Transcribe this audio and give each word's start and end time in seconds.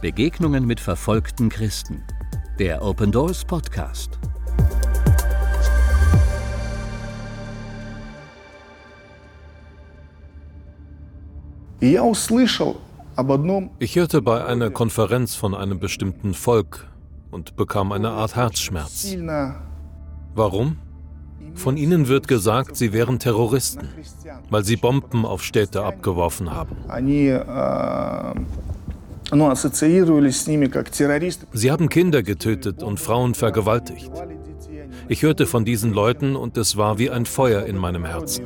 Begegnungen 0.00 0.66
mit 0.66 0.80
verfolgten 0.80 1.50
Christen. 1.50 2.02
Der 2.58 2.82
Open 2.82 3.12
Doors 3.12 3.44
Podcast. 3.44 4.18
Ich 13.78 13.96
hörte 13.96 14.22
bei 14.22 14.44
einer 14.44 14.70
Konferenz 14.70 15.34
von 15.34 15.54
einem 15.54 15.78
bestimmten 15.78 16.32
Volk 16.32 16.86
und 17.30 17.56
bekam 17.56 17.92
eine 17.92 18.08
Art 18.10 18.36
Herzschmerz. 18.36 19.14
Warum? 20.34 20.78
Von 21.54 21.76
ihnen 21.76 22.08
wird 22.08 22.26
gesagt, 22.26 22.76
sie 22.76 22.94
wären 22.94 23.18
Terroristen, 23.18 23.88
weil 24.48 24.64
sie 24.64 24.76
Bomben 24.76 25.26
auf 25.26 25.42
Städte 25.42 25.84
abgeworfen 25.84 26.50
haben. 26.50 26.76
Sie 31.52 31.70
haben 31.70 31.88
Kinder 31.88 32.22
getötet 32.22 32.82
und 32.82 32.98
Frauen 32.98 33.34
vergewaltigt. 33.34 34.10
Ich 35.08 35.22
hörte 35.22 35.46
von 35.46 35.64
diesen 35.64 35.92
Leuten 35.92 36.36
und 36.36 36.56
es 36.56 36.76
war 36.76 36.98
wie 36.98 37.10
ein 37.10 37.26
Feuer 37.26 37.64
in 37.64 37.76
meinem 37.76 38.04
Herzen. 38.04 38.44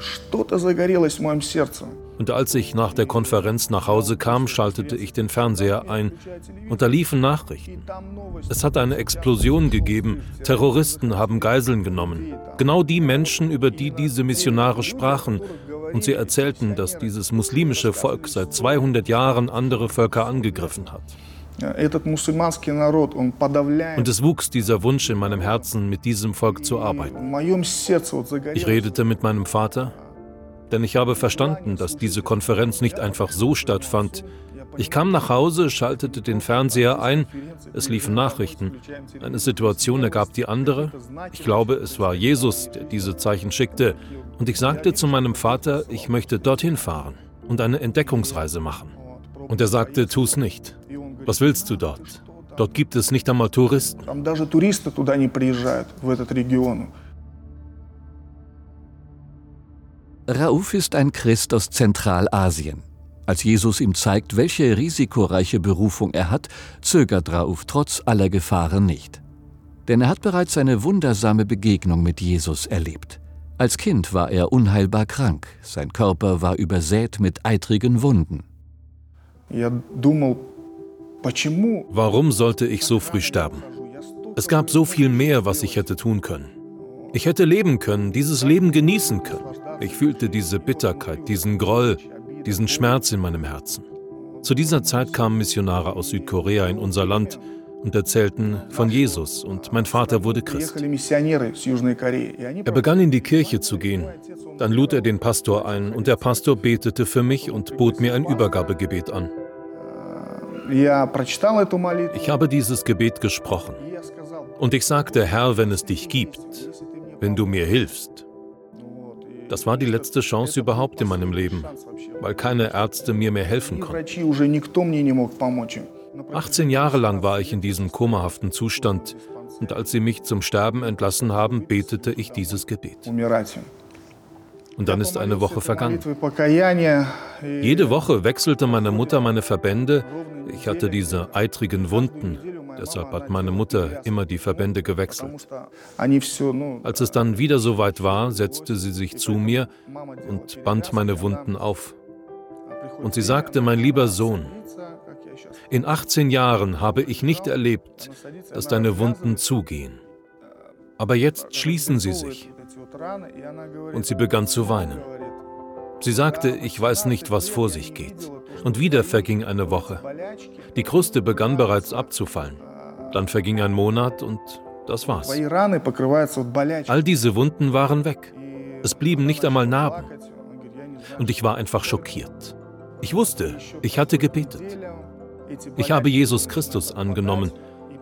Und 2.17 2.31
als 2.31 2.55
ich 2.55 2.75
nach 2.75 2.93
der 2.93 3.07
Konferenz 3.07 3.71
nach 3.71 3.89
Hause 3.89 4.17
kam, 4.17 4.47
schaltete 4.47 4.97
ich 4.97 5.13
den 5.13 5.29
Fernseher 5.29 5.91
ein 5.91 6.13
und 6.69 6.81
da 6.81 6.87
liefen 6.87 7.21
Nachrichten. 7.21 7.83
Es 8.49 8.63
hat 8.63 8.77
eine 8.77 8.97
Explosion 8.97 9.71
gegeben, 9.71 10.23
Terroristen 10.45 11.17
haben 11.17 11.41
Geiseln 11.41 11.83
genommen. 11.83 12.35
Genau 12.57 12.83
die 12.83 13.01
Menschen, 13.01 13.51
über 13.51 13.71
die 13.71 13.91
diese 13.91 14.23
Missionare 14.23 14.83
sprachen. 14.83 15.41
Und 15.95 16.05
sie 16.05 16.13
erzählten, 16.13 16.75
dass 16.75 16.99
dieses 16.99 17.33
muslimische 17.33 17.95
Volk 17.95 18.29
seit 18.29 18.53
200 18.53 19.09
Jahren 19.09 19.49
andere 19.49 19.89
Völker 19.89 20.27
angegriffen 20.27 20.93
hat. 20.93 21.03
Und 23.97 24.09
es 24.09 24.23
wuchs 24.23 24.51
dieser 24.51 24.83
Wunsch 24.83 25.09
in 25.09 25.17
meinem 25.17 25.41
Herzen, 25.41 25.89
mit 25.89 26.05
diesem 26.05 26.35
Volk 26.35 26.65
zu 26.65 26.81
arbeiten. 26.81 27.33
Ich 28.55 28.67
redete 28.67 29.05
mit 29.05 29.23
meinem 29.23 29.47
Vater 29.47 29.93
denn 30.75 30.83
ich 30.83 30.97
habe 30.97 31.15
verstanden, 31.15 31.77
dass 31.77 31.97
diese 31.97 32.23
Konferenz 32.23 32.81
nicht 32.81 32.99
einfach 32.99 33.31
so 33.31 33.55
stattfand. 33.55 34.25
Ich 34.77 34.91
kam 34.91 35.13
nach 35.13 35.29
Hause, 35.29 35.71
schaltete 35.71 36.21
den 36.21 36.41
Fernseher 36.41 37.01
ein, 37.01 37.27
es 37.73 37.89
liefen 37.89 38.13
Nachrichten. 38.13 38.73
Eine 39.23 39.39
Situation 39.39 40.03
ergab 40.03 40.33
die 40.33 40.47
andere. 40.47 40.91
Ich 41.33 41.45
glaube, 41.45 41.75
es 41.75 42.01
war 42.01 42.13
Jesus, 42.13 42.73
der 42.73 42.83
diese 42.83 43.17
Zeichen 43.17 43.53
schickte. 43.53 43.95
Und 44.39 44.49
ich 44.49 44.59
sagte 44.59 44.95
zu 44.95 45.07
meinem 45.07 45.35
Vater, 45.35 45.85
ich 45.89 46.09
möchte 46.09 46.39
dorthin 46.39 46.77
fahren 46.77 47.15
und 47.47 47.61
eine 47.61 47.81
Entdeckungsreise 47.81 48.61
machen. 48.61 48.91
Und 49.49 49.61
er 49.61 49.69
sagte, 49.69 50.07
tu's 50.07 50.37
nicht. 50.37 50.77
Was 51.25 51.41
willst 51.41 51.71
du 51.71 51.77
dort? 51.77 52.23
Dort 52.57 52.75
gibt 52.75 52.97
es 52.97 53.11
nicht 53.11 53.29
einmal 53.29 53.51
Touristen. 53.51 54.05
Rauf 60.29 60.75
ist 60.75 60.95
ein 60.95 61.13
Christ 61.13 61.53
aus 61.53 61.69
Zentralasien. 61.71 62.83
Als 63.27 63.43
Jesus 63.43 63.81
ihm 63.81 63.95
zeigt, 63.95 64.37
welche 64.37 64.77
risikoreiche 64.77 65.61
Berufung 65.61 66.13
er 66.13 66.31
hat, 66.31 66.49
zögert 66.83 67.33
Rauf 67.33 67.65
trotz 67.65 68.03
aller 68.05 68.29
Gefahren 68.29 68.87
nicht. 68.87 69.23
Denn 69.89 70.01
er 70.01 70.09
hat 70.09 70.23
bereits 70.23 70.57
eine 70.57 70.83
wundersame 70.83 71.45
Begegnung 71.45 72.03
mit 72.03 72.21
Jesus 72.21 72.67
erlebt. 72.67 73.21
Als 73.57 73.79
Kind 73.79 74.13
war 74.13 74.33
er 74.33 74.53
unheilbar 74.53 75.07
krank, 75.07 75.47
sein 75.63 75.93
Körper 75.93 76.43
war 76.43 76.57
übersät 76.57 77.21
mit 77.21 77.47
eitrigen 77.47 78.03
Wunden. 78.03 78.43
Warum 81.91 82.33
sollte 82.33 82.67
ich 82.67 82.85
so 82.85 82.99
früh 82.99 83.21
sterben? 83.21 83.63
Es 84.35 84.49
gab 84.49 84.71
so 84.71 84.85
viel 84.85 85.09
mehr, 85.09 85.45
was 85.45 85.63
ich 85.63 85.77
hätte 85.77 85.95
tun 85.95 86.21
können. 86.21 86.51
Ich 87.13 87.27
hätte 87.27 87.45
leben 87.45 87.79
können, 87.79 88.11
dieses 88.11 88.43
Leben 88.43 88.73
genießen 88.73 89.23
können. 89.23 89.45
Ich 89.79 89.95
fühlte 89.95 90.29
diese 90.29 90.59
Bitterkeit, 90.59 91.29
diesen 91.29 91.59
Groll, 91.59 91.97
diesen 92.45 92.67
Schmerz 92.67 93.13
in 93.13 93.21
meinem 93.21 93.45
Herzen. 93.45 93.85
Zu 94.43 94.55
dieser 94.55 94.83
Zeit 94.83 95.13
kamen 95.13 95.39
Missionare 95.39 95.95
aus 95.95 96.11
Südkorea 96.11 96.67
in 96.67 96.79
unser 96.79 97.07
Land 97.07 97.39
und 97.85 97.95
erzählten 97.95 98.63
von 98.71 98.89
Jesus 98.89 99.45
und 99.45 99.73
mein 99.73 99.85
Vater 99.85 100.25
wurde 100.25 100.41
Christ. 100.41 100.75
Er 102.65 102.73
begann 102.73 102.99
in 102.99 103.11
die 103.11 103.21
Kirche 103.21 103.61
zu 103.61 103.79
gehen. 103.79 104.07
Dann 104.57 104.73
lud 104.73 104.95
er 104.95 105.03
den 105.03 105.19
Pastor 105.19 105.69
ein 105.69 105.93
und 105.93 106.07
der 106.07 106.17
Pastor 106.17 106.57
betete 106.57 107.05
für 107.05 107.23
mich 107.23 107.51
und 107.51 107.77
bot 107.77 108.01
mir 108.01 108.15
ein 108.15 108.25
Übergabegebet 108.25 109.11
an. 109.11 109.31
Ich 112.15 112.31
habe 112.31 112.49
dieses 112.49 112.85
Gebet 112.85 113.21
gesprochen 113.21 113.75
und 114.59 114.73
ich 114.73 114.87
sagte, 114.87 115.27
Herr, 115.27 115.59
wenn 115.59 115.71
es 115.71 115.85
dich 115.85 116.09
gibt, 116.09 116.39
wenn 117.21 117.37
du 117.37 117.45
mir 117.45 117.67
hilfst. 117.67 118.27
Das 119.51 119.67
war 119.67 119.77
die 119.77 119.85
letzte 119.87 120.21
Chance 120.21 120.59
überhaupt 120.59 121.03
in 121.03 121.09
meinem 121.09 121.35
Leben, 121.35 121.65
weil 122.21 122.35
keine 122.35 122.73
Ärzte 122.73 123.13
mir 123.13 123.31
mehr 123.31 123.45
helfen 123.45 123.79
konnten. 123.81 124.05
18 126.33 126.71
Jahre 126.71 126.99
lang 126.99 127.23
war 127.23 127.41
ich 127.41 127.53
in 127.53 127.61
diesem 127.61 127.93
komahaften 127.93 128.53
Zustand 128.53 129.17
und 129.61 129.73
als 129.73 129.91
sie 129.91 130.01
mich 130.01 130.23
zum 130.23 130.43
Sterben 130.43 130.83
entlassen 130.83 131.33
haben, 131.33 131.67
betete 131.67 132.13
ich 132.13 132.33
dieses 132.33 132.67
Gebet. 132.67 132.99
Und 134.77 134.89
dann 134.89 135.01
ist 135.01 135.17
eine 135.17 135.41
Woche 135.41 135.61
vergangen. 135.61 136.01
Jede 137.43 137.91
Woche 137.91 138.25
wechselte 138.25 138.67
meine 138.67 138.91
Mutter 138.91 139.21
meine 139.21 139.43
Verbände. 139.43 140.05
Ich 140.53 140.67
hatte 140.67 140.91
diese 140.91 141.35
eitrigen 141.35 141.91
Wunden, 141.91 142.39
Deshalb 142.79 143.13
hat 143.13 143.31
meine 143.31 143.51
Mutter 143.51 144.05
immer 144.05 144.27
die 144.27 144.39
Verbände 144.39 144.83
gewechselt. 144.83 145.49
Als 145.97 147.01
es 147.01 147.11
dann 147.11 147.39
wieder 147.39 147.59
soweit 147.59 148.03
war, 148.03 148.31
setzte 148.33 148.77
sie 148.77 148.93
sich 148.93 149.17
zu 149.17 149.33
mir 149.33 149.69
und 150.29 150.63
band 150.65 150.93
meine 150.93 151.21
Wunden 151.21 151.57
auf. 151.57 151.95
Und 153.03 153.15
sie 153.15 153.23
sagte, 153.23 153.61
mein 153.61 153.79
lieber 153.79 154.09
Sohn, 154.09 154.47
in 155.75 155.85
18 155.85 156.31
Jahren 156.31 156.81
habe 156.81 157.03
ich 157.03 157.25
nicht 157.25 157.49
erlebt, 157.49 158.09
dass 158.53 158.69
deine 158.69 159.01
Wunden 159.01 159.37
zugehen. 159.37 159.99
Aber 160.99 161.17
jetzt 161.17 161.57
schließen 161.57 161.99
sie 161.99 162.13
sich. 162.13 162.53
Und 163.93 164.07
sie 164.07 164.15
begann 164.15 164.47
zu 164.47 164.69
weinen. 164.69 165.01
Sie 165.99 166.13
sagte, 166.13 166.51
ich 166.51 166.81
weiß 166.81 167.07
nicht, 167.07 167.33
was 167.33 167.49
vor 167.49 167.69
sich 167.71 167.93
geht. 167.93 168.31
Und 168.63 168.79
wieder 168.79 169.03
verging 169.03 169.43
eine 169.43 169.69
Woche. 169.73 169.99
Die 170.77 170.85
Kruste 170.85 171.23
begann 171.23 171.57
bereits 171.57 171.93
abzufallen. 171.93 172.61
Dann 173.11 173.27
verging 173.27 173.61
ein 173.61 173.73
Monat 173.73 174.23
und 174.23 174.39
das 174.87 175.09
war's. 175.09 175.29
All 175.29 177.03
diese 177.03 177.35
Wunden 177.35 177.73
waren 177.73 178.05
weg. 178.05 178.33
Es 178.85 178.95
blieben 178.95 179.27
nicht 179.27 179.45
einmal 179.45 179.67
Narben. 179.67 180.07
Und 181.19 181.31
ich 181.31 181.43
war 181.43 181.57
einfach 181.57 181.83
schockiert. 181.83 182.55
Ich 183.01 183.13
wusste, 183.13 183.57
ich 183.83 183.99
hatte 183.99 184.19
gebetet. 184.19 184.79
Ich 185.77 185.91
habe 185.91 186.09
Jesus 186.09 186.49
Christus 186.49 186.93
angenommen. 186.93 187.53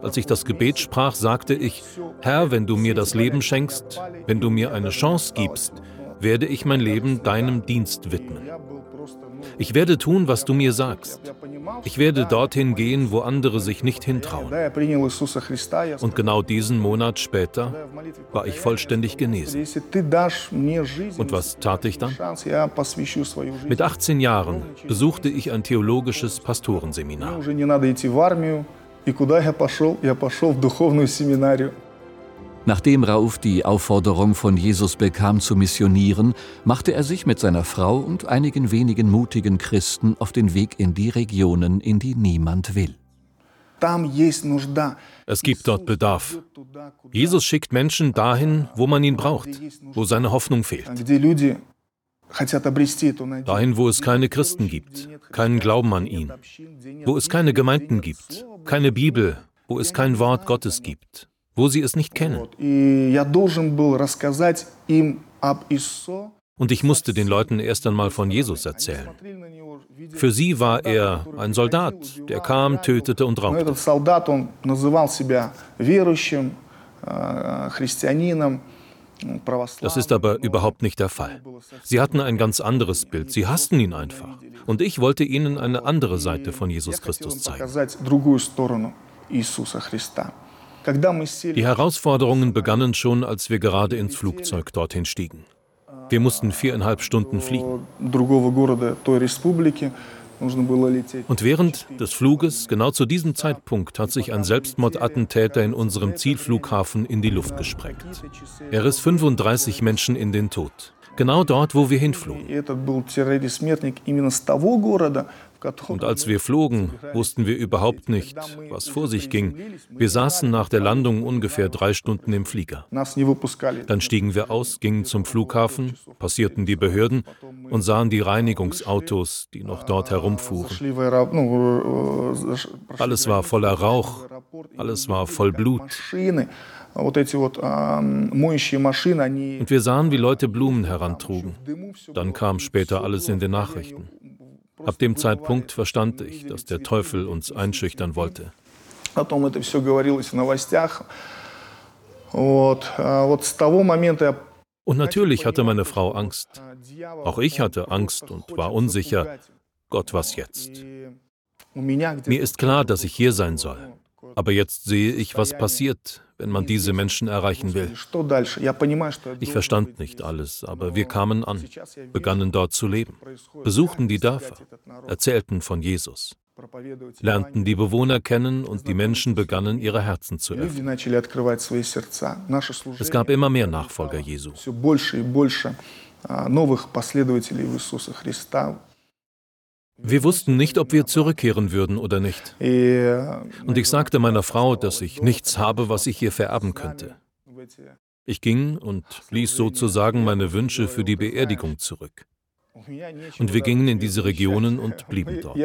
Als 0.02 0.16
ich 0.16 0.26
das 0.26 0.44
Gebet 0.44 0.78
sprach, 0.78 1.14
sagte 1.14 1.54
ich, 1.54 1.82
Herr, 2.20 2.50
wenn 2.50 2.66
du 2.66 2.76
mir 2.76 2.94
das 2.94 3.14
Leben 3.14 3.40
schenkst, 3.40 4.00
wenn 4.26 4.40
du 4.40 4.50
mir 4.50 4.72
eine 4.72 4.90
Chance 4.90 5.32
gibst, 5.34 5.74
werde 6.20 6.46
ich 6.46 6.64
mein 6.64 6.80
Leben 6.80 7.22
deinem 7.22 7.64
Dienst 7.66 8.10
widmen. 8.10 8.50
Ich 9.57 9.73
werde 9.73 9.97
tun, 9.97 10.27
was 10.27 10.45
du 10.45 10.53
mir 10.53 10.73
sagst. 10.73 11.21
Ich 11.83 11.97
werde 11.97 12.25
dorthin 12.25 12.75
gehen, 12.75 13.11
wo 13.11 13.19
andere 13.19 13.59
sich 13.59 13.83
nicht 13.83 14.03
hintrauen. 14.03 14.51
Und 16.01 16.15
genau 16.15 16.41
diesen 16.41 16.79
Monat 16.79 17.19
später 17.19 17.73
war 18.31 18.47
ich 18.47 18.59
vollständig 18.59 19.17
genesen. 19.17 19.65
Und 21.17 21.31
was 21.31 21.57
tat 21.59 21.85
ich 21.85 21.97
dann? 21.97 22.17
Mit 23.67 23.81
18 23.81 24.19
Jahren 24.19 24.61
besuchte 24.87 25.29
ich 25.29 25.51
ein 25.51 25.63
theologisches 25.63 26.39
Pastorenseminar. 26.39 27.39
И 29.07 29.13
куда 29.13 29.39
я 29.39 29.53
пошел? 29.53 29.97
Я 30.01 30.15
пошел 30.15 30.51
в 30.51 30.59
духовную 30.59 31.07
семинарию. 31.07 31.73
Nachdem 32.64 33.02
Rauf 33.02 33.38
die 33.38 33.64
Aufforderung 33.64 34.36
von 34.36 34.56
Jesus 34.56 34.94
bekam 34.94 35.40
zu 35.40 35.56
missionieren, 35.56 36.34
machte 36.64 36.92
er 36.92 37.02
sich 37.02 37.26
mit 37.26 37.40
seiner 37.40 37.64
Frau 37.64 37.98
und 37.98 38.26
einigen 38.26 38.70
wenigen 38.70 39.10
mutigen 39.10 39.58
Christen 39.58 40.16
auf 40.20 40.30
den 40.30 40.54
Weg 40.54 40.78
in 40.78 40.94
die 40.94 41.08
Regionen, 41.08 41.80
in 41.80 41.98
die 41.98 42.14
niemand 42.14 42.76
will. 42.76 42.94
Es 45.26 45.42
gibt 45.42 45.66
dort 45.66 45.86
Bedarf. 45.86 46.38
Jesus 47.10 47.44
schickt 47.44 47.72
Menschen 47.72 48.12
dahin, 48.12 48.68
wo 48.76 48.86
man 48.86 49.02
ihn 49.02 49.16
braucht, 49.16 49.48
wo 49.92 50.04
seine 50.04 50.30
Hoffnung 50.30 50.62
fehlt. 50.62 50.88
Dahin, 53.44 53.76
wo 53.76 53.88
es 53.88 54.00
keine 54.00 54.28
Christen 54.28 54.68
gibt, 54.68 55.08
keinen 55.32 55.58
Glauben 55.58 55.92
an 55.92 56.06
ihn, 56.06 56.32
wo 57.04 57.16
es 57.16 57.28
keine 57.28 57.52
Gemeinden 57.52 58.00
gibt, 58.00 58.46
keine 58.64 58.92
Bibel, 58.92 59.38
wo 59.66 59.80
es 59.80 59.92
kein 59.92 60.18
Wort 60.20 60.46
Gottes 60.46 60.82
gibt, 60.82 61.28
wo 61.54 61.68
sie 61.68 61.80
es 61.80 61.96
nicht 61.96 62.14
kennen. 62.14 62.48
Und 66.58 66.70
ich 66.70 66.84
musste 66.84 67.14
den 67.14 67.28
Leuten 67.28 67.58
erst 67.58 67.86
einmal 67.86 68.10
von 68.10 68.30
Jesus 68.30 68.66
erzählen. 68.66 69.08
Für 70.10 70.30
sie 70.30 70.60
war 70.60 70.84
er 70.84 71.26
ein 71.36 71.54
Soldat, 71.54 71.94
der 72.28 72.40
kam, 72.40 72.82
tötete 72.82 73.26
und 73.26 73.42
rauchte. 73.42 73.64
Das 79.80 79.96
ist 79.96 80.12
aber 80.12 80.42
überhaupt 80.42 80.82
nicht 80.82 80.98
der 80.98 81.08
Fall. 81.08 81.40
Sie 81.82 82.00
hatten 82.00 82.20
ein 82.20 82.38
ganz 82.38 82.60
anderes 82.60 83.06
Bild. 83.06 83.30
Sie 83.30 83.46
hassten 83.46 83.78
ihn 83.80 83.92
einfach. 83.92 84.38
Und 84.66 84.82
ich 84.82 84.98
wollte 84.98 85.24
ihnen 85.24 85.58
eine 85.58 85.84
andere 85.84 86.18
Seite 86.18 86.52
von 86.52 86.70
Jesus 86.70 87.00
Christus 87.00 87.40
zeigen. 87.42 87.64
Die 90.86 91.64
Herausforderungen 91.64 92.52
begannen 92.52 92.94
schon, 92.94 93.24
als 93.24 93.50
wir 93.50 93.58
gerade 93.58 93.96
ins 93.96 94.16
Flugzeug 94.16 94.72
dorthin 94.72 95.04
stiegen. 95.04 95.44
Wir 96.08 96.20
mussten 96.20 96.52
viereinhalb 96.52 97.00
Stunden 97.00 97.40
fliegen. 97.40 97.86
Und 101.28 101.42
während 101.42 101.86
des 102.00 102.12
Fluges, 102.12 102.68
genau 102.68 102.90
zu 102.90 103.06
diesem 103.06 103.34
Zeitpunkt, 103.34 103.98
hat 103.98 104.10
sich 104.10 104.32
ein 104.32 104.44
Selbstmordattentäter 104.44 105.62
in 105.62 105.72
unserem 105.72 106.16
Zielflughafen 106.16 107.06
in 107.06 107.22
die 107.22 107.30
Luft 107.30 107.56
gesprengt. 107.56 108.04
Er 108.70 108.84
riss 108.84 108.98
35 108.98 109.82
Menschen 109.82 110.16
in 110.16 110.32
den 110.32 110.50
Tod. 110.50 110.92
Genau 111.16 111.44
dort, 111.44 111.74
wo 111.74 111.90
wir 111.90 111.98
hinflogen. 111.98 112.46
Und 115.88 116.04
als 116.04 116.26
wir 116.26 116.40
flogen, 116.40 116.90
wussten 117.12 117.46
wir 117.46 117.56
überhaupt 117.56 118.08
nicht, 118.08 118.36
was 118.70 118.88
vor 118.88 119.08
sich 119.08 119.30
ging. 119.30 119.56
Wir 119.90 120.08
saßen 120.08 120.50
nach 120.50 120.68
der 120.68 120.80
Landung 120.80 121.22
ungefähr 121.22 121.68
drei 121.68 121.92
Stunden 121.94 122.32
im 122.32 122.44
Flieger. 122.44 122.86
Dann 123.86 124.00
stiegen 124.00 124.34
wir 124.34 124.50
aus, 124.50 124.80
gingen 124.80 125.04
zum 125.04 125.24
Flughafen, 125.24 125.94
passierten 126.18 126.66
die 126.66 126.76
Behörden 126.76 127.24
und 127.70 127.82
sahen 127.82 128.10
die 128.10 128.20
Reinigungsautos, 128.20 129.48
die 129.54 129.64
noch 129.64 129.84
dort 129.84 130.10
herumfuhren. 130.10 130.70
Alles 132.98 133.28
war 133.28 133.42
voller 133.42 133.72
Rauch, 133.72 134.26
alles 134.76 135.08
war 135.08 135.26
voll 135.26 135.52
Blut. 135.52 135.82
Und 136.94 137.16
wir 139.70 139.80
sahen, 139.80 140.10
wie 140.10 140.16
Leute 140.16 140.48
Blumen 140.48 140.84
herantrugen. 140.84 141.54
Dann 142.12 142.32
kam 142.32 142.58
später 142.58 143.02
alles 143.02 143.28
in 143.28 143.38
den 143.38 143.50
Nachrichten. 143.50 144.08
Ab 144.84 144.98
dem 144.98 145.16
Zeitpunkt 145.16 145.72
verstand 145.72 146.20
ich, 146.20 146.46
dass 146.46 146.64
der 146.64 146.82
Teufel 146.82 147.26
uns 147.26 147.52
einschüchtern 147.52 148.16
wollte. 148.16 148.52
Und 154.84 154.96
natürlich 154.98 155.46
hatte 155.46 155.64
meine 155.64 155.84
Frau 155.84 156.12
Angst. 156.12 156.48
Auch 157.24 157.38
ich 157.38 157.60
hatte 157.60 157.90
Angst 157.90 158.30
und 158.30 158.56
war 158.56 158.72
unsicher. 158.72 159.38
Gott, 159.90 160.12
was 160.12 160.36
jetzt? 160.36 160.82
Mir 161.74 162.40
ist 162.40 162.58
klar, 162.58 162.84
dass 162.84 163.04
ich 163.04 163.14
hier 163.14 163.32
sein 163.32 163.56
soll. 163.56 163.92
Aber 164.34 164.52
jetzt 164.52 164.84
sehe 164.84 165.12
ich, 165.12 165.36
was 165.36 165.56
passiert, 165.56 166.22
wenn 166.38 166.50
man 166.50 166.66
diese 166.66 166.92
Menschen 166.92 167.28
erreichen 167.28 167.72
will. 167.74 167.92
Ich 169.40 169.52
verstand 169.52 169.98
nicht 169.98 170.22
alles, 170.22 170.64
aber 170.64 170.94
wir 170.94 171.04
kamen 171.04 171.44
an, 171.44 171.64
begannen 172.12 172.50
dort 172.52 172.72
zu 172.72 172.88
leben, 172.88 173.14
besuchten 173.62 174.08
die 174.08 174.18
Dörfer, 174.18 174.56
erzählten 175.06 175.60
von 175.60 175.82
Jesus, 175.82 176.34
lernten 177.20 177.64
die 177.64 177.74
Bewohner 177.74 178.20
kennen 178.20 178.64
und 178.64 178.88
die 178.88 178.94
Menschen 178.94 179.34
begannen 179.34 179.78
ihre 179.78 180.02
Herzen 180.02 180.38
zu 180.38 180.54
öffnen. 180.54 180.88
Es 182.98 183.10
gab 183.10 183.30
immer 183.30 183.50
mehr 183.50 183.66
Nachfolger 183.66 184.18
Jesu. 184.18 184.52
Wir 189.98 190.24
wussten 190.24 190.56
nicht, 190.56 190.78
ob 190.78 190.92
wir 190.92 191.06
zurückkehren 191.06 191.70
würden 191.72 191.96
oder 191.96 192.18
nicht. 192.20 192.56
Und 192.60 193.78
ich 193.78 193.88
sagte 193.88 194.18
meiner 194.18 194.42
Frau, 194.42 194.76
dass 194.76 195.00
ich 195.00 195.22
nichts 195.22 195.58
habe, 195.58 195.88
was 195.88 196.06
ich 196.06 196.20
ihr 196.22 196.32
vererben 196.32 196.74
könnte. 196.74 197.16
Ich 198.24 198.40
ging 198.40 198.78
und 198.78 199.04
ließ 199.30 199.56
sozusagen 199.56 200.24
meine 200.24 200.52
Wünsche 200.52 200.88
für 200.88 201.04
die 201.04 201.16
Beerdigung 201.16 201.78
zurück. 201.78 202.26
Und 202.74 203.52
wir 203.52 203.60
gingen 203.60 203.88
in 203.88 203.98
diese 203.98 204.24
Regionen 204.24 204.78
und 204.78 205.08
blieben 205.08 205.40
dort. 205.42 205.56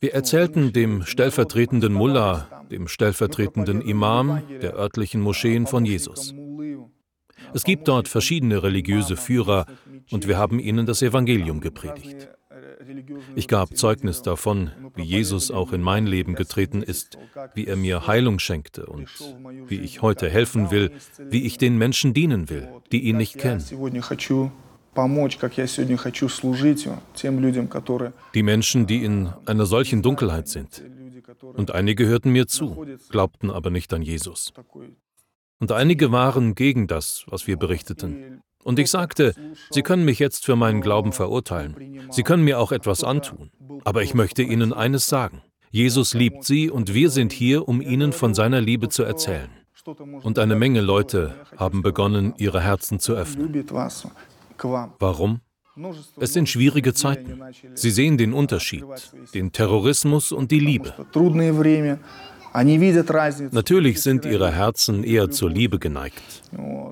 Wir 0.00 0.14
erzählten 0.14 0.72
dem 0.72 1.04
stellvertretenden 1.04 1.92
Mullah, 1.92 2.48
dem 2.70 2.88
stellvertretenden 2.88 3.82
Imam 3.82 4.42
der 4.60 4.74
örtlichen 4.74 5.20
Moscheen 5.20 5.66
von 5.66 5.84
Jesus. 5.84 6.34
Es 7.54 7.64
gibt 7.64 7.88
dort 7.88 8.08
verschiedene 8.08 8.62
religiöse 8.62 9.16
Führer 9.16 9.66
und 10.10 10.26
wir 10.28 10.38
haben 10.38 10.58
ihnen 10.58 10.86
das 10.86 11.02
Evangelium 11.02 11.60
gepredigt. 11.60 12.28
Ich 13.34 13.48
gab 13.48 13.76
Zeugnis 13.76 14.22
davon, 14.22 14.70
wie 14.94 15.02
Jesus 15.02 15.50
auch 15.50 15.72
in 15.72 15.82
mein 15.82 16.06
Leben 16.06 16.34
getreten 16.34 16.82
ist, 16.82 17.18
wie 17.54 17.66
er 17.66 17.76
mir 17.76 18.06
Heilung 18.06 18.38
schenkte 18.38 18.86
und 18.86 19.08
wie 19.66 19.80
ich 19.80 20.02
heute 20.02 20.28
helfen 20.28 20.70
will, 20.70 20.90
wie 21.18 21.44
ich 21.44 21.58
den 21.58 21.78
Menschen 21.78 22.12
dienen 22.14 22.50
will, 22.50 22.68
die 22.90 23.02
ihn 23.02 23.16
nicht 23.16 23.38
kennen. 23.38 23.64
Die 28.34 28.42
Menschen, 28.42 28.86
die 28.86 29.04
in 29.04 29.32
einer 29.46 29.66
solchen 29.66 30.02
Dunkelheit 30.02 30.48
sind. 30.48 30.82
Und 31.54 31.70
einige 31.70 32.06
hörten 32.06 32.30
mir 32.30 32.46
zu, 32.46 32.84
glaubten 33.08 33.50
aber 33.50 33.70
nicht 33.70 33.92
an 33.94 34.02
Jesus. 34.02 34.52
Und 35.62 35.70
einige 35.70 36.10
waren 36.10 36.56
gegen 36.56 36.88
das, 36.88 37.24
was 37.28 37.46
wir 37.46 37.56
berichteten. 37.56 38.42
Und 38.64 38.80
ich 38.80 38.90
sagte, 38.90 39.32
Sie 39.70 39.82
können 39.82 40.04
mich 40.04 40.18
jetzt 40.18 40.44
für 40.44 40.56
meinen 40.56 40.80
Glauben 40.80 41.12
verurteilen. 41.12 42.00
Sie 42.10 42.24
können 42.24 42.42
mir 42.42 42.58
auch 42.58 42.72
etwas 42.72 43.04
antun. 43.04 43.52
Aber 43.84 44.02
ich 44.02 44.12
möchte 44.12 44.42
Ihnen 44.42 44.72
eines 44.72 45.06
sagen. 45.06 45.40
Jesus 45.70 46.14
liebt 46.14 46.42
Sie 46.42 46.68
und 46.68 46.94
wir 46.94 47.10
sind 47.10 47.32
hier, 47.32 47.68
um 47.68 47.80
Ihnen 47.80 48.12
von 48.12 48.34
seiner 48.34 48.60
Liebe 48.60 48.88
zu 48.88 49.04
erzählen. 49.04 49.50
Und 50.24 50.40
eine 50.40 50.56
Menge 50.56 50.80
Leute 50.80 51.36
haben 51.56 51.82
begonnen, 51.82 52.34
ihre 52.38 52.60
Herzen 52.60 52.98
zu 52.98 53.12
öffnen. 53.14 53.64
Warum? 54.98 55.42
Es 56.18 56.32
sind 56.32 56.48
schwierige 56.48 56.92
Zeiten. 56.92 57.40
Sie 57.74 57.90
sehen 57.90 58.18
den 58.18 58.32
Unterschied, 58.32 58.84
den 59.32 59.52
Terrorismus 59.52 60.32
und 60.32 60.50
die 60.50 60.58
Liebe. 60.58 60.92
Natürlich 63.50 64.02
sind 64.02 64.24
ihre 64.24 64.52
Herzen 64.52 65.04
eher 65.04 65.30
zur 65.30 65.50
Liebe 65.50 65.78
geneigt. 65.78 66.42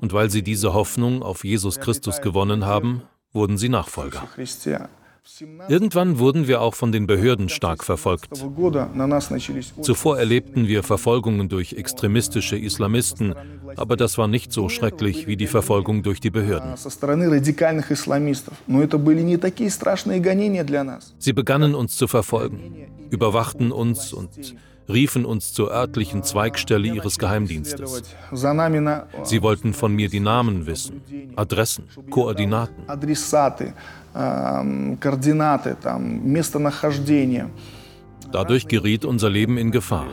Und 0.01 0.13
weil 0.13 0.31
sie 0.31 0.43
diese 0.43 0.73
Hoffnung 0.75 1.23
auf 1.23 1.45
Jesus 1.45 1.81
Christus 1.81 2.21
gewonnen 2.21 2.65
haben, 2.65 3.03
wurden 3.33 3.59
sie 3.59 3.69
Nachfolger. 3.69 4.25
Irgendwann 5.69 6.19
wurden 6.19 6.49
wir 6.49 6.61
auch 6.61 6.75
von 6.75 6.93
den 6.93 7.07
Behörden 7.07 7.49
stark 7.49 7.85
verfolgt. 7.85 8.37
Zuvor 9.83 10.19
erlebten 10.19 10.67
wir 10.67 10.83
Verfolgungen 10.83 11.49
durch 11.49 11.75
extremistische 11.75 12.57
Islamisten, 12.59 13.35
aber 13.77 13.97
das 13.97 14.19
war 14.19 14.29
nicht 14.29 14.53
so 14.53 14.69
schrecklich 14.69 15.27
wie 15.27 15.37
die 15.37 15.47
Verfolgung 15.47 16.03
durch 16.03 16.21
die 16.21 16.31
Behörden. 16.31 16.75
Sie 21.19 21.33
begannen 21.33 21.75
uns 21.75 21.97
zu 21.97 22.09
verfolgen, 22.09 22.75
überwachten 23.11 23.73
uns 23.73 24.13
und 24.13 24.55
riefen 24.93 25.25
uns 25.25 25.53
zur 25.53 25.71
örtlichen 25.71 26.23
Zweigstelle 26.23 26.89
ihres 26.89 27.19
Geheimdienstes. 27.19 28.03
Sie 29.23 29.43
wollten 29.43 29.75
von 29.75 29.95
mir 29.95 30.09
die 30.09 30.21
Namen 30.21 30.67
wissen, 30.67 31.03
Adressen, 31.37 31.85
Koordinaten. 32.11 32.85
Dadurch 38.33 38.69
geriet 38.69 39.05
unser 39.05 39.31
Leben 39.31 39.59
in 39.59 39.71
Gefahr. 39.71 40.07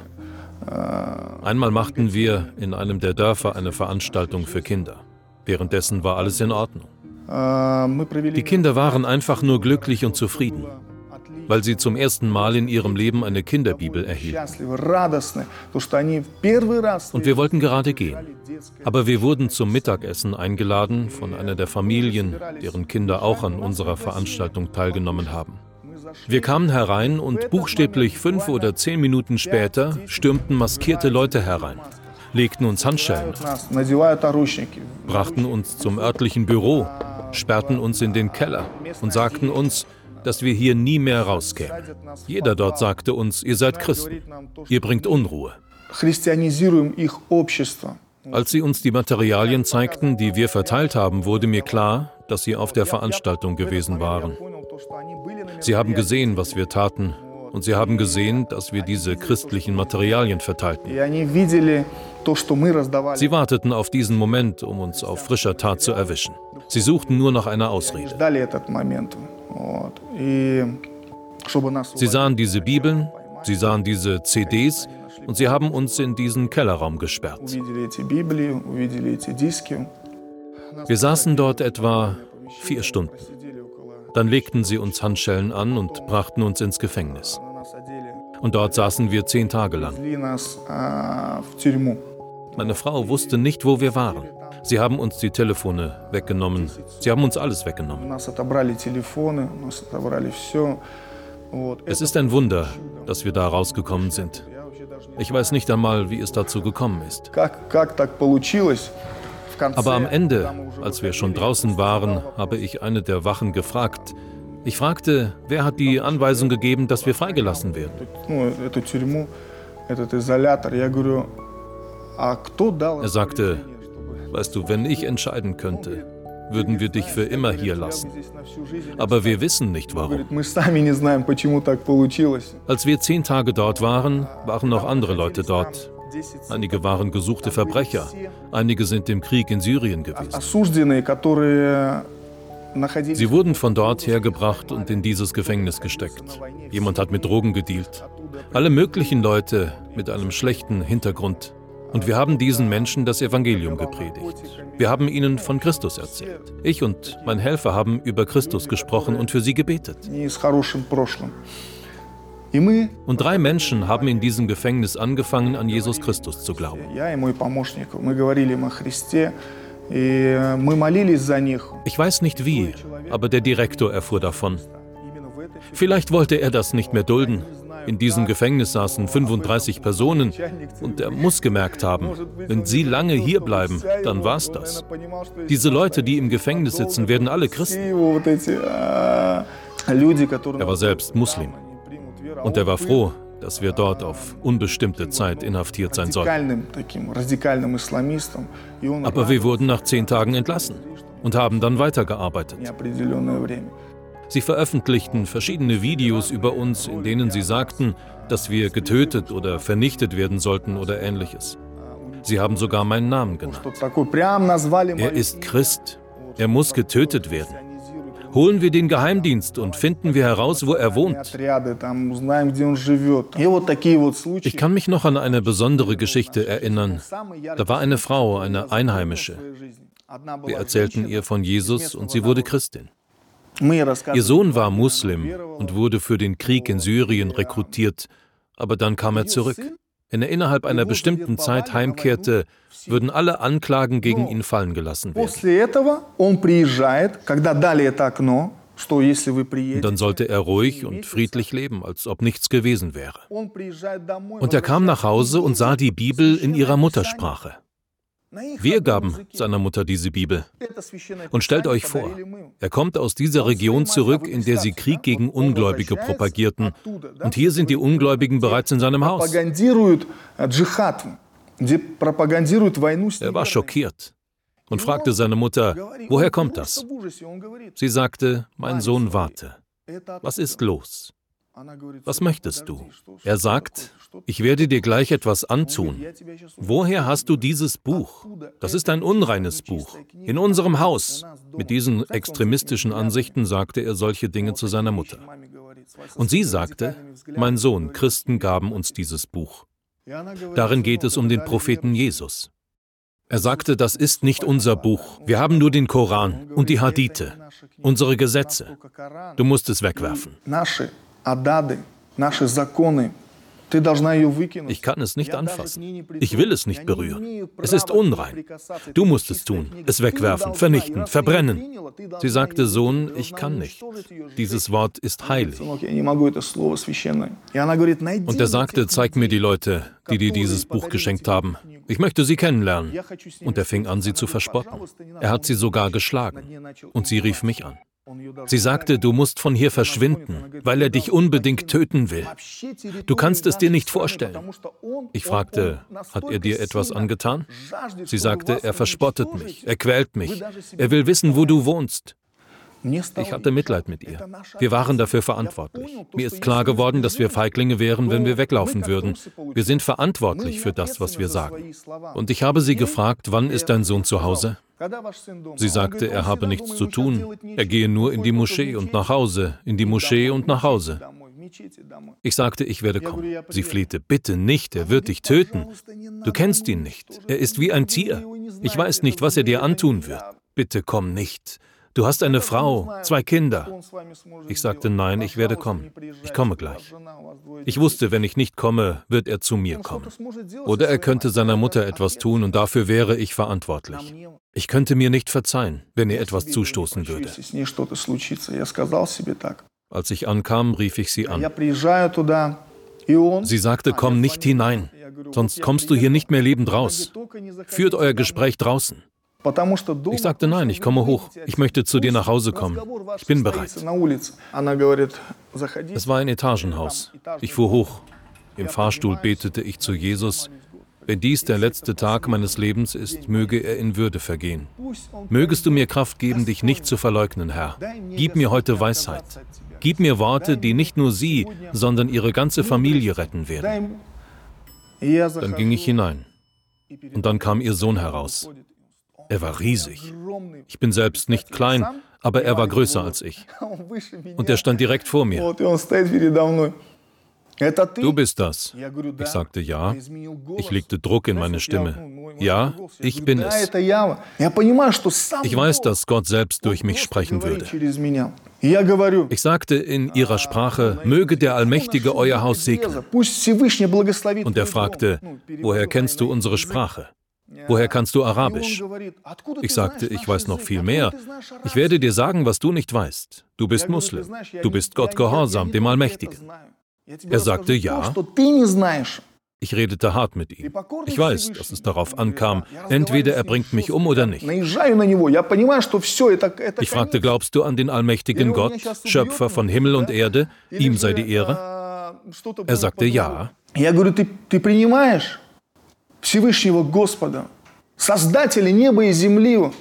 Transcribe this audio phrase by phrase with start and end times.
[1.43, 4.97] Einmal machten wir in einem der Dörfer eine Veranstaltung für Kinder.
[5.45, 6.87] Währenddessen war alles in Ordnung.
[7.29, 10.65] Die Kinder waren einfach nur glücklich und zufrieden
[11.47, 14.67] weil sie zum ersten Mal in ihrem Leben eine Kinderbibel erhielten.
[17.11, 18.17] Und wir wollten gerade gehen.
[18.83, 23.97] Aber wir wurden zum Mittagessen eingeladen von einer der Familien, deren Kinder auch an unserer
[23.97, 25.59] Veranstaltung teilgenommen haben.
[26.27, 31.79] Wir kamen herein und buchstäblich fünf oder zehn Minuten später stürmten maskierte Leute herein,
[32.33, 33.33] legten uns Handschellen,
[35.07, 36.87] brachten uns zum örtlichen Büro,
[37.31, 38.69] sperrten uns in den Keller
[39.01, 39.85] und sagten uns,
[40.27, 41.95] dass wir hier nie mehr rauskämen.
[42.27, 44.21] Jeder dort sagte uns, ihr seid Christen,
[44.67, 45.53] ihr bringt Unruhe.
[48.31, 52.57] Als sie uns die Materialien zeigten, die wir verteilt haben, wurde mir klar, dass sie
[52.57, 54.37] auf der Veranstaltung gewesen waren.
[55.61, 57.15] Sie haben gesehen, was wir taten,
[57.53, 60.91] und sie haben gesehen, dass wir diese christlichen Materialien verteilten.
[63.15, 66.35] Sie warteten auf diesen Moment, um uns auf frischer Tat zu erwischen.
[66.67, 68.13] Sie suchten nur nach einer Ausrede.
[71.95, 73.09] Sie sahen diese Bibeln,
[73.43, 74.87] sie sahen diese CDs
[75.25, 77.41] und sie haben uns in diesen Kellerraum gesperrt.
[80.87, 82.17] Wir saßen dort etwa
[82.61, 83.15] vier Stunden.
[84.13, 87.39] Dann legten sie uns Handschellen an und brachten uns ins Gefängnis.
[88.41, 89.95] Und dort saßen wir zehn Tage lang.
[92.55, 94.23] Meine Frau wusste nicht, wo wir waren.
[94.67, 96.69] Sie haben uns die Telefone weggenommen.
[96.99, 98.11] Sie haben uns alles weggenommen.
[101.85, 102.67] Es ist ein Wunder,
[103.05, 104.43] dass wir da rausgekommen sind.
[105.17, 107.31] Ich weiß nicht einmal, wie es dazu gekommen ist.
[109.75, 114.13] Aber am Ende, als wir schon draußen waren, habe ich eine der Wachen gefragt.
[114.65, 118.05] Ich fragte, wer hat die Anweisung gegeben, dass wir freigelassen werden?
[122.17, 123.59] Er sagte,
[124.31, 126.05] weißt du, wenn ich entscheiden könnte,
[126.51, 128.09] würden wir dich für immer hier lassen.
[128.97, 130.25] Aber wir wissen nicht warum.
[132.67, 135.91] Als wir zehn Tage dort waren, waren noch andere Leute dort.
[136.49, 138.07] Einige waren gesuchte Verbrecher,
[138.51, 140.41] einige sind im Krieg in Syrien gewesen.
[143.13, 146.39] Sie wurden von dort hergebracht und in dieses Gefängnis gesteckt.
[146.71, 148.03] Jemand hat mit Drogen gedealt.
[148.53, 151.53] Alle möglichen Leute mit einem schlechten Hintergrund
[151.93, 154.43] und wir haben diesen Menschen das Evangelium gepredigt.
[154.77, 156.53] Wir haben ihnen von Christus erzählt.
[156.63, 160.09] Ich und mein Helfer haben über Christus gesprochen und für sie gebetet.
[163.05, 166.81] Und drei Menschen haben in diesem Gefängnis angefangen, an Jesus Christus zu glauben.
[171.85, 172.73] Ich weiß nicht wie,
[173.09, 174.59] aber der Direktor erfuhr davon.
[175.73, 177.43] Vielleicht wollte er das nicht mehr dulden.
[177.87, 180.33] In diesem Gefängnis saßen 35 Personen
[180.81, 184.83] und er muss gemerkt haben, wenn sie lange hier bleiben, dann war's das.
[185.47, 187.79] Diese Leute, die im Gefängnis sitzen, werden alle Christen.
[187.79, 189.45] Er
[189.87, 191.53] war selbst Muslim
[192.43, 196.65] und er war froh, dass wir dort auf unbestimmte Zeit inhaftiert sein sollten.
[199.03, 200.75] Aber wir wurden nach zehn Tagen entlassen
[201.23, 202.59] und haben dann weitergearbeitet.
[204.29, 207.95] Sie veröffentlichten verschiedene Videos über uns, in denen sie sagten,
[208.29, 211.57] dass wir getötet oder vernichtet werden sollten oder ähnliches.
[212.23, 213.61] Sie haben sogar meinen Namen genannt.
[214.97, 215.99] Er ist Christ.
[216.37, 217.55] Er muss getötet werden.
[218.33, 221.33] Holen wir den Geheimdienst und finden wir heraus, wo er wohnt.
[224.43, 227.01] Ich kann mich noch an eine besondere Geschichte erinnern.
[227.55, 229.37] Da war eine Frau, eine Einheimische.
[230.45, 232.89] Wir erzählten ihr von Jesus und sie wurde Christin.
[233.61, 238.05] Ihr Sohn war Muslim und wurde für den Krieg in Syrien rekrutiert,
[238.55, 239.57] aber dann kam er zurück.
[240.09, 242.45] Wenn er innerhalb einer bestimmten Zeit heimkehrte,
[242.85, 245.27] würden alle Anklagen gegen ihn fallen gelassen werden.
[249.75, 253.19] Und dann sollte er ruhig und friedlich leben, als ob nichts gewesen wäre.
[253.29, 257.55] Und er kam nach Hause und sah die Bibel in ihrer Muttersprache.
[258.31, 260.45] Wir gaben seiner Mutter diese Bibel.
[261.31, 262.11] Und stellt euch vor,
[262.59, 266.73] er kommt aus dieser Region zurück, in der sie Krieg gegen Ungläubige propagierten.
[267.23, 269.33] Und hier sind die Ungläubigen bereits in seinem Haus.
[269.33, 269.43] Er
[273.33, 274.13] war schockiert
[274.69, 275.75] und fragte seine Mutter,
[276.09, 276.85] woher kommt das?
[277.75, 279.55] Sie sagte, mein Sohn warte.
[280.21, 281.13] Was ist los?
[282.03, 282.89] Was möchtest du?
[283.23, 283.91] Er sagt,
[284.25, 286.05] ich werde dir gleich etwas antun.
[286.55, 288.25] Woher hast du dieses Buch?
[288.59, 289.97] Das ist ein unreines Buch.
[290.23, 291.23] In unserem Haus.
[291.55, 295.19] Mit diesen extremistischen Ansichten sagte er solche Dinge zu seiner Mutter.
[296.15, 296.95] Und sie sagte,
[297.35, 299.65] mein Sohn, Christen gaben uns dieses Buch.
[300.55, 302.51] Darin geht es um den Propheten Jesus.
[303.29, 305.19] Er sagte, das ist nicht unser Buch.
[305.25, 307.49] Wir haben nur den Koran und die Hadithe,
[307.81, 308.77] unsere Gesetze.
[309.35, 310.37] Du musst es wegwerfen.
[314.67, 316.05] Ich kann es nicht anfassen.
[316.19, 317.49] Ich will es nicht berühren.
[317.57, 318.45] Es ist unrein.
[318.93, 319.71] Du musst es tun.
[319.85, 321.77] Es wegwerfen, vernichten, verbrennen.
[322.21, 323.83] Sie sagte, Sohn, ich kann nicht.
[324.37, 325.59] Dieses Wort ist heilig.
[325.59, 325.83] Und
[328.39, 331.57] er sagte, zeig mir die Leute, die dir dieses Buch geschenkt haben.
[331.87, 332.97] Ich möchte sie kennenlernen.
[333.43, 334.79] Und er fing an, sie zu verspotten.
[335.19, 336.43] Er hat sie sogar geschlagen.
[336.93, 337.77] Und sie rief mich an.
[338.45, 342.25] Sie sagte, du musst von hier verschwinden, weil er dich unbedingt töten will.
[343.05, 344.37] Du kannst es dir nicht vorstellen.
[345.13, 347.45] Ich fragte, hat er dir etwas angetan?
[348.05, 350.41] Sie sagte, er verspottet mich, er quält mich,
[350.77, 352.15] er will wissen, wo du wohnst.
[352.83, 354.25] Ich hatte Mitleid mit ihr.
[354.59, 355.91] Wir waren dafür verantwortlich.
[356.13, 359.15] Mir ist klar geworden, dass wir Feiglinge wären, wenn wir weglaufen würden.
[359.53, 361.73] Wir sind verantwortlich für das, was wir sagen.
[362.13, 364.57] Und ich habe sie gefragt, wann ist dein Sohn zu Hause?
[365.55, 367.35] Sie sagte, er habe nichts zu tun.
[367.55, 371.01] Er gehe nur in die Moschee und nach Hause, in die Moschee und nach Hause.
[372.21, 373.37] Ich sagte, ich werde kommen.
[373.49, 375.67] Sie flehte, bitte nicht, er wird dich töten.
[376.23, 377.21] Du kennst ihn nicht.
[377.27, 378.23] Er ist wie ein Tier.
[378.61, 380.23] Ich weiß nicht, was er dir antun wird.
[380.55, 381.59] Bitte komm nicht.
[381.97, 383.79] Du hast eine Frau, zwei Kinder.
[384.47, 385.89] Ich sagte, nein, ich werde kommen.
[386.23, 386.93] Ich komme gleich.
[387.65, 390.05] Ich wusste, wenn ich nicht komme, wird er zu mir kommen.
[390.65, 394.13] Oder er könnte seiner Mutter etwas tun und dafür wäre ich verantwortlich.
[394.53, 397.31] Ich könnte mir nicht verzeihen, wenn ihr etwas zustoßen würde.
[399.89, 401.43] Als ich ankam, rief ich sie an.
[403.41, 404.91] Sie sagte, komm nicht hinein,
[405.31, 407.11] sonst kommst du hier nicht mehr lebend raus.
[407.65, 409.01] Führt euer Gespräch draußen.
[410.11, 411.29] Ich sagte nein, ich komme hoch.
[411.45, 412.79] Ich möchte zu dir nach Hause kommen.
[413.17, 413.71] Ich bin bereit.
[415.93, 417.11] Es war ein Etagenhaus.
[417.41, 418.01] Ich fuhr hoch.
[418.57, 420.49] Im Fahrstuhl betete ich zu Jesus,
[421.05, 424.67] wenn dies der letzte Tag meines Lebens ist, möge er in Würde vergehen.
[425.29, 427.77] Mögest du mir Kraft geben, dich nicht zu verleugnen, Herr.
[428.09, 429.23] Gib mir heute Weisheit.
[429.79, 433.99] Gib mir Worte, die nicht nur sie, sondern ihre ganze Familie retten werden.
[434.99, 436.25] Dann ging ich hinein.
[437.13, 438.49] Und dann kam ihr Sohn heraus.
[439.29, 440.13] Er war riesig.
[440.67, 441.85] Ich bin selbst nicht klein,
[442.21, 443.45] aber er war größer als ich.
[444.35, 445.53] Und er stand direkt vor mir.
[447.95, 448.75] Du bist das.
[449.19, 449.95] Ich sagte ja.
[450.57, 451.97] Ich legte Druck in meine Stimme.
[452.39, 453.71] Ja, ich bin es.
[455.43, 457.65] Ich weiß, dass Gott selbst durch mich sprechen würde.
[459.29, 463.03] Ich sagte in ihrer Sprache, möge der Allmächtige euer Haus segnen.
[464.45, 465.19] Und er fragte,
[465.61, 467.07] woher kennst du unsere Sprache?
[467.67, 468.83] Woher kannst du Arabisch?
[469.61, 471.13] Ich sagte, ich weiß noch viel mehr.
[471.63, 473.45] Ich werde dir sagen, was du nicht weißt.
[473.55, 474.27] Du bist Muslim.
[474.61, 476.51] Du bist Gott gehorsam, dem Allmächtigen.
[477.29, 478.13] Er sagte ja.
[479.59, 480.71] Ich redete hart mit ihm.
[481.07, 484.47] Ich weiß, dass es darauf ankam, entweder er bringt mich um oder nicht.
[486.79, 488.73] Ich fragte, glaubst du an den allmächtigen Gott,
[489.05, 492.19] Schöpfer von Himmel und Erde, ihm sei die Ehre?
[492.67, 493.51] Er sagte ja.
[496.26, 497.46] Всевышнего Господа,
[497.96, 499.72] Создателя неба и земли,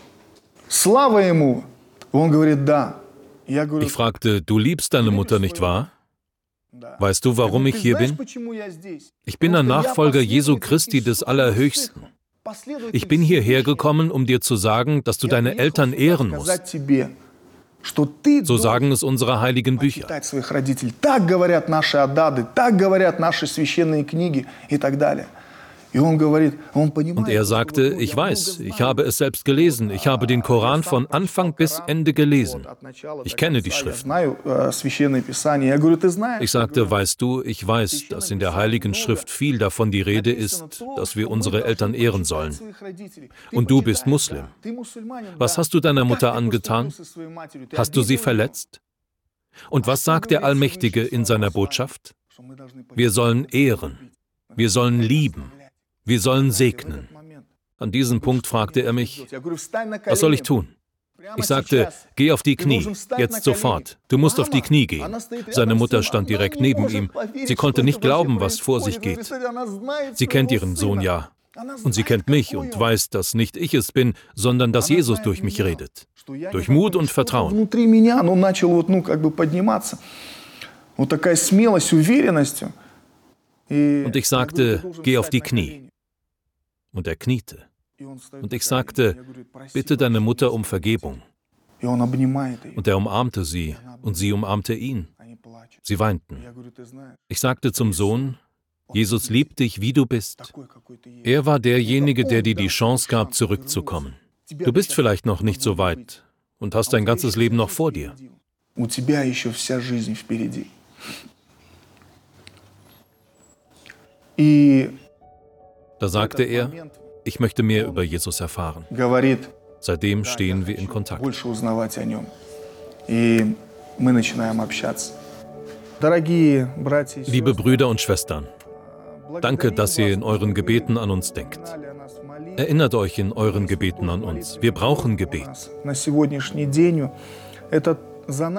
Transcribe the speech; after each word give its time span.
слава 0.68 1.20
Ему. 1.20 1.64
Он 2.12 2.30
говорит, 2.30 2.66
да. 2.66 2.98
Ich 3.48 3.92
fragte, 3.92 4.42
du 4.42 4.60
liebst 4.60 4.94
deine 4.94 5.12
Mutter, 5.12 5.40
nicht 5.40 5.60
wahr? 5.60 5.92
Weißt 7.00 7.26
du, 7.26 7.36
warum 7.38 7.66
ich 7.68 7.76
hier 7.76 7.98
bin? 7.98 8.18
Ich 9.26 9.40
bin 9.40 9.56
ein 9.56 9.68
Nachfolger 9.68 10.22
Jesu 10.22 10.58
Christi 10.58 11.02
des 11.02 11.22
Allerhöchsten. 11.22 12.04
Ich 12.92 13.08
bin 13.08 13.22
hierher 13.22 13.64
gekommen, 13.64 14.10
um 14.10 14.26
dir 14.26 14.42
zu 14.42 14.56
sagen, 14.56 15.04
dass 15.04 15.18
du 15.18 15.28
deine 15.28 15.58
Eltern 15.58 15.94
ehren 15.94 16.30
musst. 16.30 16.78
So 18.44 18.58
sagen 18.58 18.92
es 18.92 19.04
unsere 19.04 19.42
heiligen 19.42 19.78
Bücher. 19.78 20.08
Und 25.97 27.29
er 27.29 27.45
sagte, 27.45 27.97
ich 27.99 28.15
weiß, 28.17 28.61
ich 28.61 28.81
habe 28.81 29.03
es 29.03 29.19
selbst 29.19 29.45
gelesen, 29.45 29.91
ich 29.91 30.07
habe 30.07 30.27
den 30.27 30.43
Koran 30.43 30.83
von 30.83 31.07
Anfang 31.07 31.55
bis 31.55 31.83
Ende 31.87 32.13
gelesen. 32.13 32.67
Ich 33.25 33.37
kenne 33.37 33.63
die 33.63 33.71
Schriften. 33.71 34.13
Ich 36.41 36.51
sagte, 36.51 36.91
weißt 36.91 37.23
du, 37.23 37.43
ich 37.43 37.67
weiß, 37.67 38.09
dass 38.09 38.31
in 38.31 38.39
der 38.39 38.55
Heiligen 38.55 38.95
Schrift 38.95 39.31
viel 39.31 39.59
davon 39.59 39.91
die 39.91 40.03
Rede 40.03 40.33
ist, 40.33 40.85
dass 40.97 41.17
wir 41.17 41.31
unsere 41.31 41.65
Eltern 41.65 41.95
ehren 41.95 42.25
sollen. 42.25 42.57
Und 43.53 43.71
du 43.71 43.83
bist 43.83 44.07
Muslim. 44.07 44.45
Was 45.39 45.59
hast 45.59 45.73
du 45.75 45.81
deiner 45.81 46.05
Mutter 46.05 46.35
angetan? 46.35 46.93
Hast 47.77 47.97
du 47.97 48.03
sie 48.03 48.19
verletzt? 48.19 48.81
Und 49.71 49.87
was 49.87 50.05
sagt 50.05 50.31
der 50.31 50.45
Allmächtige 50.45 51.03
in 51.03 51.25
seiner 51.25 51.51
Botschaft? 51.51 52.15
Wir 52.95 53.11
sollen 53.11 53.47
ehren. 53.47 54.11
Wir 54.55 54.71
sollen 54.71 55.01
lieben. 55.01 55.53
Wir 56.07 56.21
sollen 56.21 56.53
segnen. 56.53 57.09
An 57.79 57.91
diesem 57.91 58.21
Punkt 58.21 58.47
fragte 58.47 58.83
er 58.83 58.93
mich, 58.93 59.27
was 60.07 60.21
soll 60.21 60.35
ich 60.35 60.43
tun? 60.43 60.69
Ich 61.37 61.47
sagte, 61.47 61.93
geh 62.15 62.31
auf 62.31 62.45
die 62.45 62.55
Knie, 62.55 62.87
jetzt 63.19 63.43
sofort. 63.43 63.99
Du 64.09 64.17
musst 64.17 64.39
auf 64.39 64.49
die 64.49 64.61
Knie 64.61 64.87
gehen. 64.87 65.17
Seine 65.51 65.75
Mutter 65.75 66.05
stand 66.05 66.31
direkt 66.31 66.61
neben 66.61 66.89
ihm. 66.89 67.11
Sie 67.45 67.57
konnte 67.57 67.83
nicht 67.83 68.01
glauben, 68.01 68.39
was 68.39 68.61
vor 68.61 68.81
sich 68.81 69.01
geht. 69.01 69.19
Sie 70.15 70.27
kennt 70.29 70.53
ihren 70.53 70.77
Sohn 70.77 71.01
ja. 71.01 71.31
Und 71.83 71.93
sie 71.95 72.05
kennt 72.05 72.29
mich 72.29 72.55
und 72.55 72.79
weiß, 72.79 73.11
dass 73.11 73.35
nicht 73.35 73.57
ich 73.57 73.75
es 73.75 73.91
bin, 73.91 74.15
sondern 74.35 74.73
dass 74.73 74.89
Jesus 74.89 75.23
durch 75.23 75.43
mich 75.43 75.61
redet. 75.61 76.07
Durch 76.53 76.69
Mut 76.69 76.95
und 76.95 77.11
Vertrauen. 77.11 77.69
Und 83.69 84.17
ich 84.17 84.29
sagte, 84.29 84.85
geh 85.03 85.19
auf 85.19 85.31
die 85.31 85.41
Knie. 85.41 85.86
Und 86.97 87.07
er 87.07 87.17
kniete. 87.17 87.59
Und 88.33 88.53
ich 88.55 88.65
sagte, 88.65 89.23
bitte 89.75 89.99
deine 89.99 90.21
Mutter 90.21 90.53
um 90.53 90.65
Vergebung. 90.65 91.23
Und 91.83 92.89
er 92.89 92.97
umarmte 92.97 93.45
sie 93.45 93.77
und 94.01 94.15
sie 94.15 94.33
umarmte 94.33 94.75
ihn. 94.75 95.09
Sie 95.83 95.99
weinten. 95.99 96.39
Ich 97.29 97.39
sagte 97.39 97.73
zum 97.73 97.93
Sohn, 97.93 98.39
Jesus 98.95 99.29
liebt 99.29 99.59
dich, 99.59 99.83
wie 99.83 99.93
du 99.93 100.07
bist. 100.07 100.55
Er 101.23 101.45
war 101.45 101.59
derjenige, 101.59 102.25
der 102.25 102.41
dir 102.41 102.55
die 102.55 102.69
Chance 102.69 103.09
gab, 103.09 103.35
zurückzukommen. 103.35 104.15
Du 104.51 104.73
bist 104.73 104.95
vielleicht 104.95 105.27
noch 105.27 105.43
nicht 105.43 105.61
so 105.61 105.77
weit 105.77 106.25
und 106.59 106.75
hast 106.75 106.95
dein 106.95 107.05
ganzes 107.05 107.37
Leben 107.37 107.57
noch 107.57 107.71
vor 107.71 107.93
dir. 107.93 108.15
И 114.39 114.91
da 115.99 116.09
sagte 116.09 116.43
er, 116.43 116.71
ich 117.25 117.41
möchte 117.41 117.63
mehr 117.63 117.87
über 117.87 118.03
Jesus 118.03 118.41
erfahren. 118.41 118.85
Seitdem 119.81 120.25
stehen 120.25 120.67
wir 120.67 120.79
in 120.79 120.89
Kontakt. 120.89 121.23
Liebe 127.27 127.55
Brüder 127.55 127.89
und 127.89 128.01
Schwestern, 128.01 128.47
danke, 129.41 129.73
dass 129.73 129.99
ihr 129.99 130.13
in 130.13 130.23
euren 130.23 130.55
Gebeten 130.55 130.99
an 130.99 131.11
uns 131.11 131.33
denkt. 131.33 131.61
Erinnert 132.57 132.95
euch 132.95 133.19
in 133.19 133.33
euren 133.33 133.67
Gebeten 133.67 134.11
an 134.11 134.23
uns. 134.23 134.59
Wir 134.61 134.73
brauchen 134.73 135.17
Gebet. 135.17 135.71